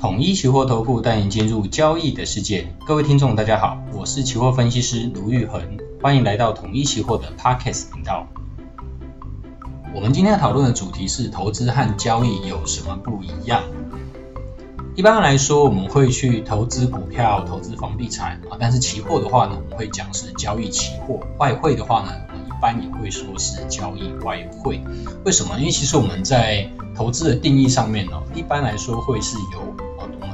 [0.00, 2.72] 统一期货投顾带您进入交易的世界。
[2.86, 5.60] 各位听众，大家好，我是期货分析师卢玉恒，
[6.00, 8.24] 欢迎来到统一期货的 Podcast 频道。
[9.92, 13.60] 我们今天讨论的主题是投资和交易有什么不一样？
[14.94, 21.18] 一般来说，我们会去投资股票、投资房地产啊，但是期货的话呢，我们会讲是交易期货。
[21.38, 24.80] 外汇的话呢，我们一般也会说是交易外汇。
[25.24, 25.58] 为什么？
[25.58, 29.87] 因为其实我们在投资的定义上面呢，一般来说会是由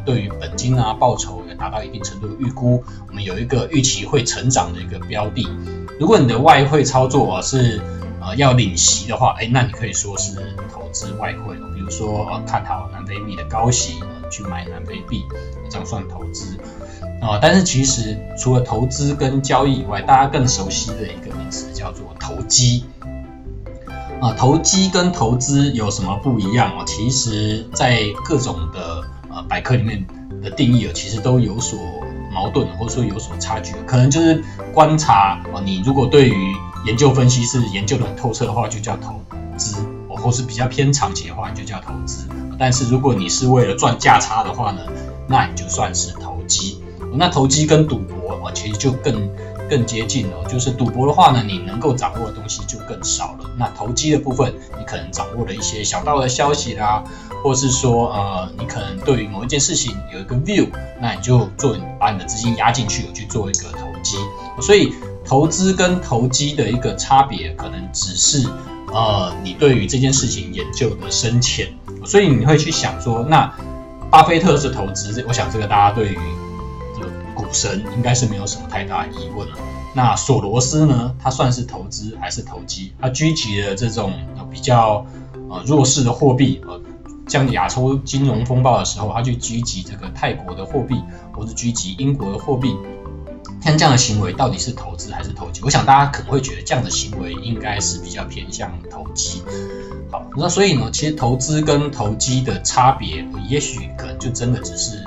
[0.04, 5.48] 对于本金啊报酬也达到一定程度的预估，我们有一个预期会成长的一个标的。
[5.98, 7.80] 如果你的外汇操作啊是
[8.20, 11.56] 呃要领息的话，哎，那你可以说是投资外汇。
[11.74, 14.00] 比如说看好南非币的高息，
[14.30, 15.22] 去买南非币，
[15.68, 16.56] 这样算投资
[17.20, 17.38] 啊。
[17.42, 22.84] 但是其实除了投资跟交易以外，大家更熟悉的一个名词叫做投机
[24.18, 24.32] 啊。
[24.32, 26.84] 投机跟投资有什么不一样啊？
[26.86, 29.04] 其实，在各种的
[29.34, 30.06] 呃，百科里面
[30.42, 31.78] 的定义啊其实都有所
[32.32, 33.74] 矛盾，或者说有所差距。
[33.86, 39.20] 可能就是观察啊，你如果对于研究分析是研究的很透彻的话，就叫投
[39.56, 42.28] 资；或是比较偏长期的话，就叫投资。
[42.58, 44.82] 但是如果你是为了赚价差的话呢，
[45.26, 46.80] 那你就算是投机。
[47.16, 49.28] 那投机跟赌博啊，其实就更
[49.68, 50.44] 更接近了。
[50.48, 53.50] 就是赌博的话呢，你能够掌握的东西就更少了。
[53.58, 57.02] 那投机的部分，你可能掌握了一些小道的消息啦。
[57.42, 60.66] 或是说，呃，你可能对于某一件事情有一个 view，
[60.98, 64.16] 那你就做把你的资金压进去，去做一个投机。
[64.62, 64.94] 所以，
[65.26, 68.48] 投资跟投机的一个差别，可能只是，
[68.94, 71.68] 呃，你对于这件事情研究的深浅。
[72.06, 73.54] 所以你会去想说，那
[74.10, 76.18] 巴菲特是投资，我想这个大家对于
[77.34, 79.56] 股神应该是没有什么太大疑问了。
[79.92, 82.92] 那索罗斯呢，他算是投资还是投机？
[83.00, 84.12] 他聚集了这种
[84.50, 85.04] 比较
[85.50, 86.80] 呃弱势的货币，呃。
[87.26, 90.94] 像亚洲金融风暴的时候，他去聚集这个泰国的货币，
[91.32, 92.76] 或是聚集英国的货币，
[93.62, 95.62] 像这样的行为到底是投资还是投机？
[95.64, 99.42] 我想大家可能会觉得这样的行为应该是比较偏向投机。
[100.12, 105.02] 好，那所以呢，其实投资跟投机的差别，也许可能就真的只是，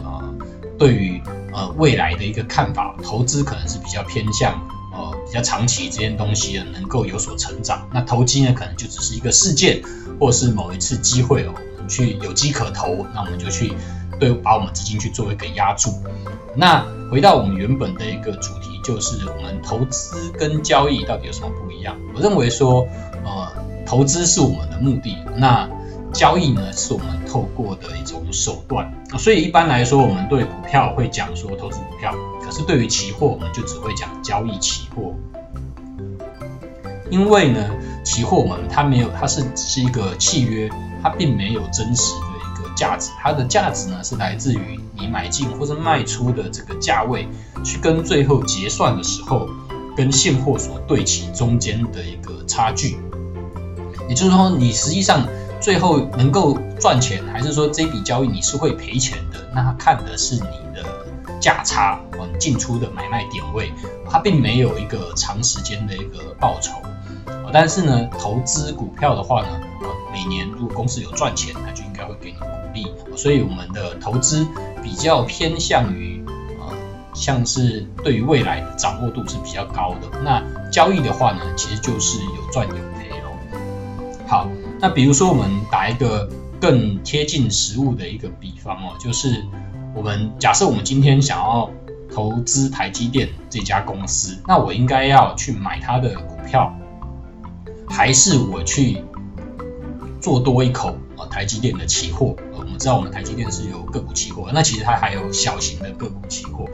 [0.77, 1.21] 对于
[1.53, 4.53] 呃未来的一个看法，投资可能是比较偏向
[4.93, 9.81] 呃比较长期这件东西能够有所成长，那投机呢，可能就只是一个事件
[10.19, 11.53] 或是某一次机会哦。
[11.89, 13.71] 去有机可投，那我们就去
[14.19, 15.89] 对把我们资金去做一个押注。
[16.53, 21.97] 那回到我们原本的一个主题，就是我们投资跟交易到底有什么不一样？
[22.13, 22.85] 我认为说，
[23.23, 23.49] 呃，
[23.85, 25.65] 投资是我们的目的，那
[26.17, 28.91] 交易呢是我们透过的一种手段。
[29.19, 32.11] 所以一般来说，我们对股票会讲说投资股票，
[32.43, 35.13] 可是对于期货，我们就只会讲交易期货。
[37.11, 37.69] 因为呢，
[38.03, 40.67] 期货我们它没有，它是只是一个契约。
[41.03, 47.27] 它并没有真实的一个价值，它的价值呢是来自于你买进或者卖出的这个价位，
[47.63, 49.47] 去跟最后结算的时候
[49.95, 52.97] 跟现货所对齐中间的一个差距。
[54.09, 55.23] 也就是说，你实际上
[55.59, 59.39] 最后能够赚钱，还是说这笔交易你是会赔钱的？
[59.53, 60.41] 那它看的是你
[60.73, 60.83] 的
[61.39, 63.71] 价差，你进出的买卖点位，
[64.09, 66.73] 它并没有一个长时间的一个报酬。
[67.51, 69.47] 但是呢，投资股票的话呢，
[69.81, 73.17] 呃，每年如果公司有赚钱，它就应该会给你鼓励。
[73.17, 74.45] 所以我们的投资
[74.83, 76.23] 比较偏向于，
[76.59, 76.75] 呃，
[77.13, 80.19] 像是对于未来的掌握度是比较高的。
[80.23, 83.31] 那交易的话呢，其实就是有赚有赔咯。
[84.27, 84.47] 好，
[84.79, 86.29] 那比如说我们打一个
[86.59, 89.43] 更贴近实物的一个比方哦，就是
[89.95, 91.69] 我们假设我们今天想要
[92.13, 96.73] 投资台积电这家公司，那我应该要去买它的股票。
[97.89, 99.01] 还是我去
[100.19, 102.35] 做多一口啊，台积电的期货。
[102.53, 106.65] 我们知道我们台积电是有个股期货，那其实它还有小型的个股期货。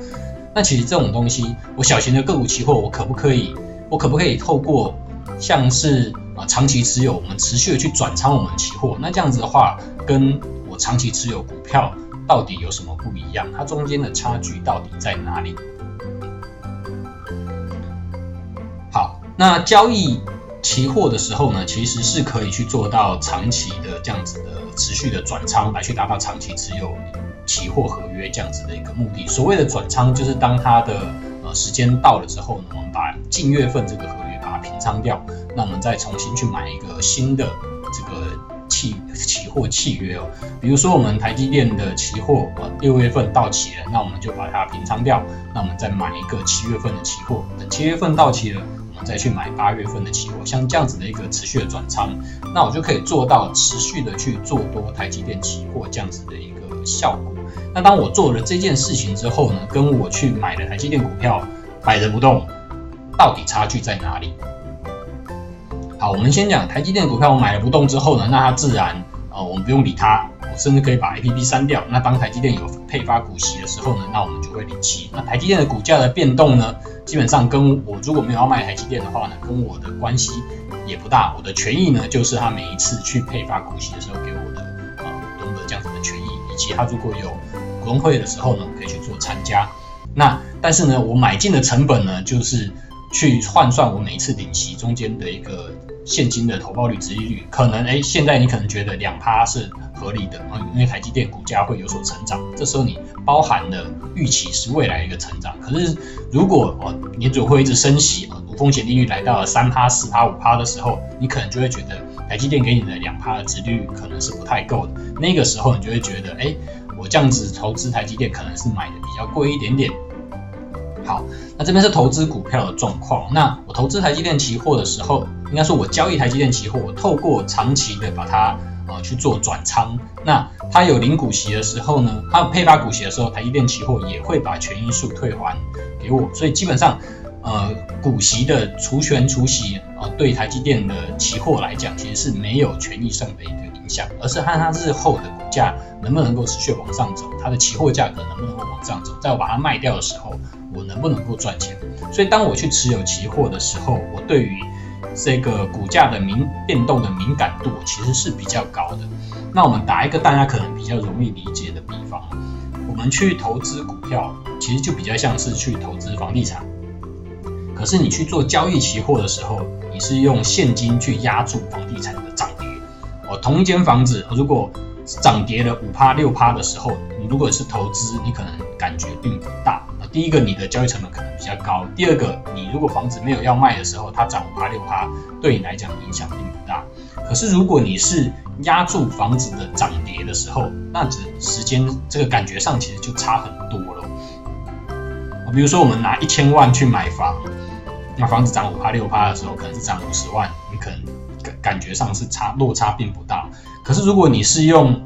[0.55, 3.53] 那其实这种东西，我小型的个股期货，我可不可以？
[3.89, 4.95] 我可不可以透过
[5.39, 8.97] 像是啊长期持有，我们持续的去转仓我们期货？
[8.99, 10.39] 那这样子的话，跟
[10.69, 11.93] 我长期持有股票
[12.27, 13.47] 到底有什么不一样？
[13.57, 15.55] 它中间的差距到底在哪里？
[18.91, 20.19] 好，那交易。
[20.63, 26.95] 期货的时候呢，其实是可以去做到长期的这样子的持续的转仓，来去达到长期持有
[27.45, 29.27] 期货合约这样子的一个目的。
[29.27, 31.01] 所谓的转仓，就是当它的
[31.43, 35.21] 呃时间到了之后呢，我们把近月份这个合约把它平仓掉，
[35.55, 37.47] 那我们再重新去买一个新的
[37.93, 38.37] 这个
[38.69, 40.29] 期期货契约哦。
[40.59, 45.23] 比如说我们台积电的期货呃六月份到期了，那我们就把它平仓掉，
[45.53, 48.61] 那我们再买一个七月份的期货，等七月份到期了。
[48.95, 52.15] 我们再去买八月份的期货，像这样子的一个持续的转仓，
[52.53, 57.33] 那我就可以做到持续的去做多台积电期货这样子的一个效果。
[57.73, 61.45] 那当我做了这件事情之后呢，跟我去买的台积电股票
[61.83, 62.47] 摆着不动，
[63.17, 64.31] 到底差距在哪里？
[66.03, 69.01] 好，我们先讲台积电股票，我买了不动之后呢，那它自然
[69.31, 71.81] 呃，我们不用理它，我甚至可以把 APP 删掉。
[71.89, 75.09] 那当台积电有配发股息的时候呢，那我们就会领息。
[75.13, 80.33] 那台积电的股价的变动呢，基本上跟我如果没有要卖台积电的话呢，跟我的关系
[80.85, 81.33] 也不大。
[81.37, 84.61] 我的权益呢，就是他每一次去配发股息的时候给我的
[84.97, 87.29] 呃股东的这样子的权益，以及他如果有
[87.79, 89.69] 股东会的时候呢，我可以去做参加。
[90.13, 92.69] 那但是呢，我买进的成本呢，就是
[93.13, 95.71] 去换算我每一次领息中间的一个
[96.05, 97.43] 现金的投报率、殖利率。
[97.49, 103.85] 可能哎，现在你可能觉得两趴是合理的啊，因为台积电股价会有所成长，这时候你包含了
[104.15, 105.55] 预期是未来一个成长。
[105.61, 105.97] 可是
[106.31, 114.93] 如果哦联准会一直升息啊，无风险利率来到了三趴、四趴、五趴的时候，你可能就会觉得台积电给你的两趴的殖利率可能是不太够的。
[115.19, 116.55] 那个时候你就会觉得，哎，
[116.97, 119.91] 我这样子投资台积电可能是买的比较贵一点点。
[121.05, 121.23] 好，
[121.57, 123.33] 那这边是投资股票的状况。
[123.33, 128.57] 那我投资台积电期货的时候，应该说我交易台积电期货，我透过长期的把它。
[128.85, 135.55] 啊，去做转仓，那它有领股息的时候呢，它有配发股息的时候，台积电期货也会把权益数退还
[136.01, 136.99] 给我，所以基本上，
[137.43, 150.33] 呃，股息的除权除息啊，对台积电的期货来讲，其实是没有权益上的一个影响，而是看它日后的股价能不能够持续往上走，它的期货价格能不能够往上走，在我把它卖掉的时候，
[150.75, 151.77] 我能不能够赚钱？
[152.11, 154.59] 所以当我去持有期货的时候，我对于
[155.15, 158.99] 这个股价的敏变动的敏感度其实是比较高的。
[159.53, 162.21] 那我们打一个大家可能比较容易理解的比方，
[162.89, 166.65] 我们去投资股票，其实就比较像是去投资房地产。
[167.75, 169.61] 可是你去做交易期货的时候，
[169.91, 172.67] 你是用现金去压住房地产的涨跌。
[173.29, 174.71] 哦，同一间房子如果
[175.05, 179.82] 涨跌了五趴六趴的时候，你如果是投资，你可能感觉并不大。
[180.13, 185.09] 第一个，你的交易成本可能比较高；第二个，你如果房子没有要卖的时候，它涨五趴六趴，
[185.41, 186.83] 对你来讲影响并不大。
[187.27, 188.31] 可是如果你是
[188.61, 194.07] 压住房子的涨跌的时候，那这时间这个感觉上其实就差很多了。
[195.51, 197.35] 比如说我们拿一千万去买房，
[198.15, 200.99] 那房子涨五趴六趴的时候，可能是涨五十万，你可能
[201.41, 203.49] 感感觉上是差落差并不大。
[203.83, 205.01] 可是如果你是用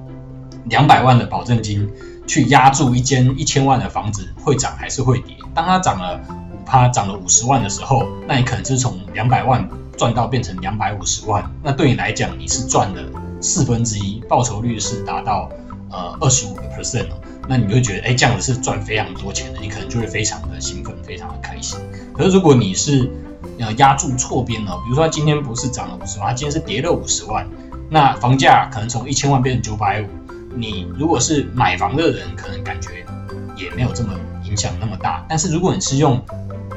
[0.65, 1.89] 两百万的保证金，
[2.27, 5.35] 去押注一间一千万的房子，会涨还是会跌？
[5.55, 6.19] 当它涨了
[6.51, 11.49] 五趴，涨了五十万的时候，那你可能是从两百万赚到变成两百五十万。
[11.63, 13.01] 那对你来讲，你是赚了
[13.41, 15.49] 四分之一，报酬率是达到
[15.89, 17.17] 呃二十五个 percent 哦。
[17.47, 21.79] 那你会觉得，哎，这样子是赚非常多钱的，你可能就会非常的兴奋，非常的开心。
[22.13, 23.09] 可是如果你是
[23.57, 27.47] 呃押注错边了，比如说今天不是涨了五十万，它今天是跌了五十万，
[27.89, 30.07] 那房价可能从一千万变成九百五。
[30.59, 33.05] 你如果是买房的人，可能感觉
[33.55, 34.13] 也没有这么
[34.43, 35.25] 影响那么大。
[35.29, 36.21] 但是如果你是用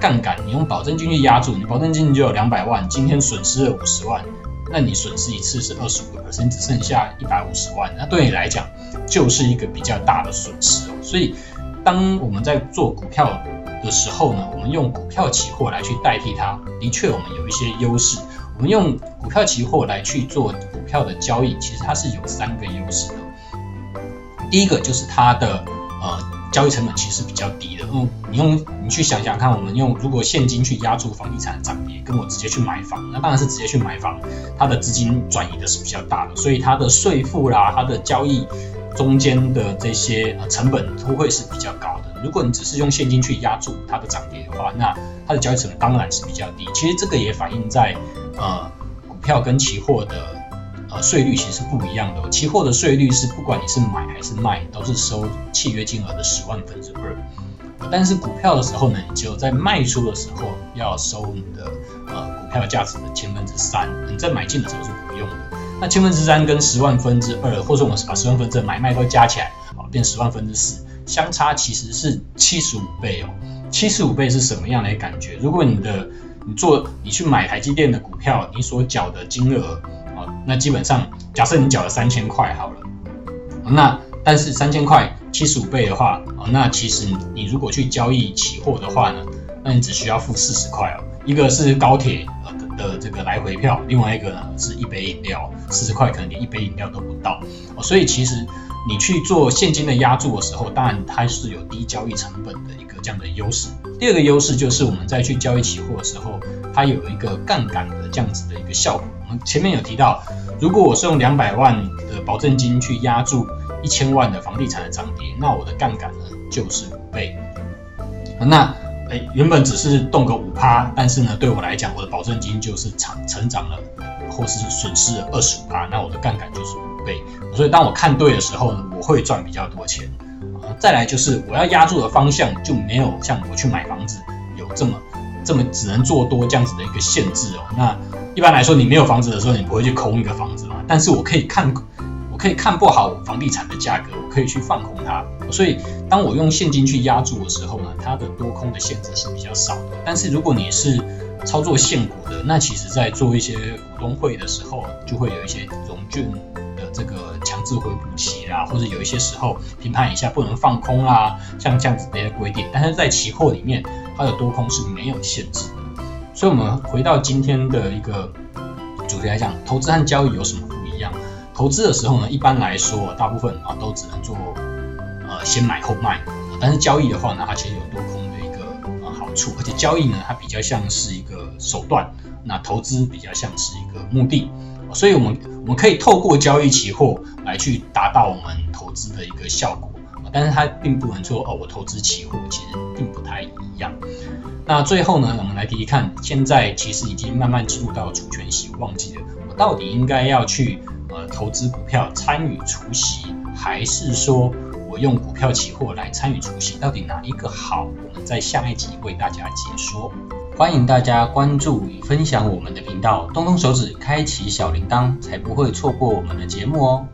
[0.00, 4.24] 杠杆，你用保证金去压住，你保证金就有两百万，今天损失了五十万，
[4.70, 8.66] 那你损失一次是二十五个 percent，只剩下一百五十万，那对你来讲
[9.06, 10.94] 就是一个比较大的损失哦。
[11.02, 11.34] 所以
[11.84, 13.42] 当我们在做股票
[13.82, 18.18] 的时候呢，我们用股票期货来去代替它，的确我们有一些优势。
[18.56, 23.12] 我们用股票期货来去做股票的交易，其实它是有三个优势。
[24.50, 25.64] 第一个就是它的
[26.02, 26.18] 呃
[26.52, 34.20] 交易成本其实比较低的，嗯，你用你去想想看，我们用如果现金去压住房地产的涨跌，跟我直接去买房，那当然是直接去买房，
[34.58, 38.44] 它的资金转移的是比较大的，所以它的税负啦，它的交易
[38.96, 42.20] 中间的这些呃成本都会是比较高的。
[42.24, 44.92] 如果你只是用现金去压住它的涨跌的话，那
[45.28, 46.66] 它的交易成本当然是比较低。
[46.74, 47.96] 其实这个也反映在
[48.36, 48.68] 呃
[49.06, 50.39] 股票跟期货的。
[50.92, 52.28] 呃，税率其实是不一样的。
[52.30, 57.16] 期货的税率是不管你是买还是卖，都是收契约金额的十万分之二。
[57.90, 61.64] 但是股票的时候呢，你只有在卖出的时候要收你的
[62.08, 63.88] 呃股票价值的千分之三。
[64.10, 65.36] 你在买进的时候是不用的。
[65.80, 73.28] 那千分之三跟十万分之二，或者我们把十万分之二买卖都加起来，啊，变十万分之四，相差其实是七十五倍哦。
[73.70, 75.36] 七十五倍是什么样的感觉？
[75.40, 76.06] 如果你的
[76.44, 79.80] 你做你去买台积电的股票，你所缴的金额。
[80.46, 82.76] 那基本上，假设你缴了三千块好了，
[83.64, 89.24] 那但是三千块七十五倍的话，那其实你如果去交易期货的话呢，
[89.64, 92.26] 那你只需要付四十块哦，一个是高铁
[92.76, 97.40] 的这个来回票，另外一个呢是一杯饮料，四十块可能连一杯饮料都不到
[97.76, 98.46] 哦，所以其实
[98.88, 103.68] 你去做现金的押注的时候，当然它是有低交易成本的一个这样的优势。
[103.98, 106.40] 第二个优势就是我们在去交易期货的时候，
[106.74, 109.04] 它有一个杠杆的这样子的一个效果。
[109.26, 110.22] 我们前面有提到，
[110.60, 111.76] 如果我是用两百万
[112.10, 113.46] 的保证金去压住
[113.82, 117.36] 一千万的房地产的涨跌，那我的杠杆呢就是五倍。
[118.40, 118.74] 那
[119.10, 123.78] 诶原本只是动个五趴，但是呢对我来讲，我的保证金就是成成长了，
[124.30, 127.22] 或是损失了二十五趴，那我的杠杆就是五倍。
[127.54, 130.08] 所以当我看对的时候呢，我会赚比较多钱。
[130.78, 134.18] 再来就是我要压住的方向就没有像我去买房子
[134.56, 134.92] 有这么
[135.44, 137.60] 这么只能做多这样子的一个限制哦。
[137.76, 137.96] 那
[138.34, 140.76] 一般来说，你没有房子的时候，你不会去空一个房子嘛？
[140.86, 141.72] 但是我可以看，
[142.32, 145.24] 我可以看不好房地产的价格，我可以去放空它。
[145.50, 145.78] 所以
[146.08, 149.98] 当我用现金去压住的时候呢，它的多空的限制是比较少的。
[150.04, 151.00] 但是如果你是
[151.44, 156.30] 操作现股的，那其实在做一些股东会的时候，就会有一些融券
[156.92, 162.66] 这个强制回补期啦，或者有一些时候评盘以下不能放空啦，像这样子的一些规定。
[162.72, 163.82] 但是在期货里面，
[164.16, 166.04] 它的多空是没有限制的。
[166.34, 168.32] 所以，我们回到今天的一个
[169.08, 171.12] 主题来讲，投资和交易有什么不一样？
[171.54, 174.36] 投资的时候呢，一般来说，大部分啊都只能做
[175.28, 176.18] 呃先买后卖，
[176.58, 182.10] 但是交易的话呢，它其实有多空的一个呃好处，而且交易呢，它比较像是一个手段，
[182.42, 184.50] 那投资比较像是一个目的。
[184.92, 189.90] 所以，我们我们可以透过交易期货来去达到我们投资的一个效果。
[190.32, 193.92] 但是它并不能说哦，我投资期货其实并不太一样。
[194.64, 200.78] 那最后呢，我们来提提看，现在其实已经慢慢进入到除权息旺季了，我到底应该要去
[201.08, 204.52] 呃投资股票参与除息，还是说
[204.88, 206.78] 我用股票期货来参与除息？
[206.78, 207.88] 到底哪一个好？
[208.08, 210.12] 我们在下一集为大家解说。
[210.60, 217.08] 欢迎大家关注与分享我们的频道，动动手指开启小铃铛，才不会错过我们的节目哦。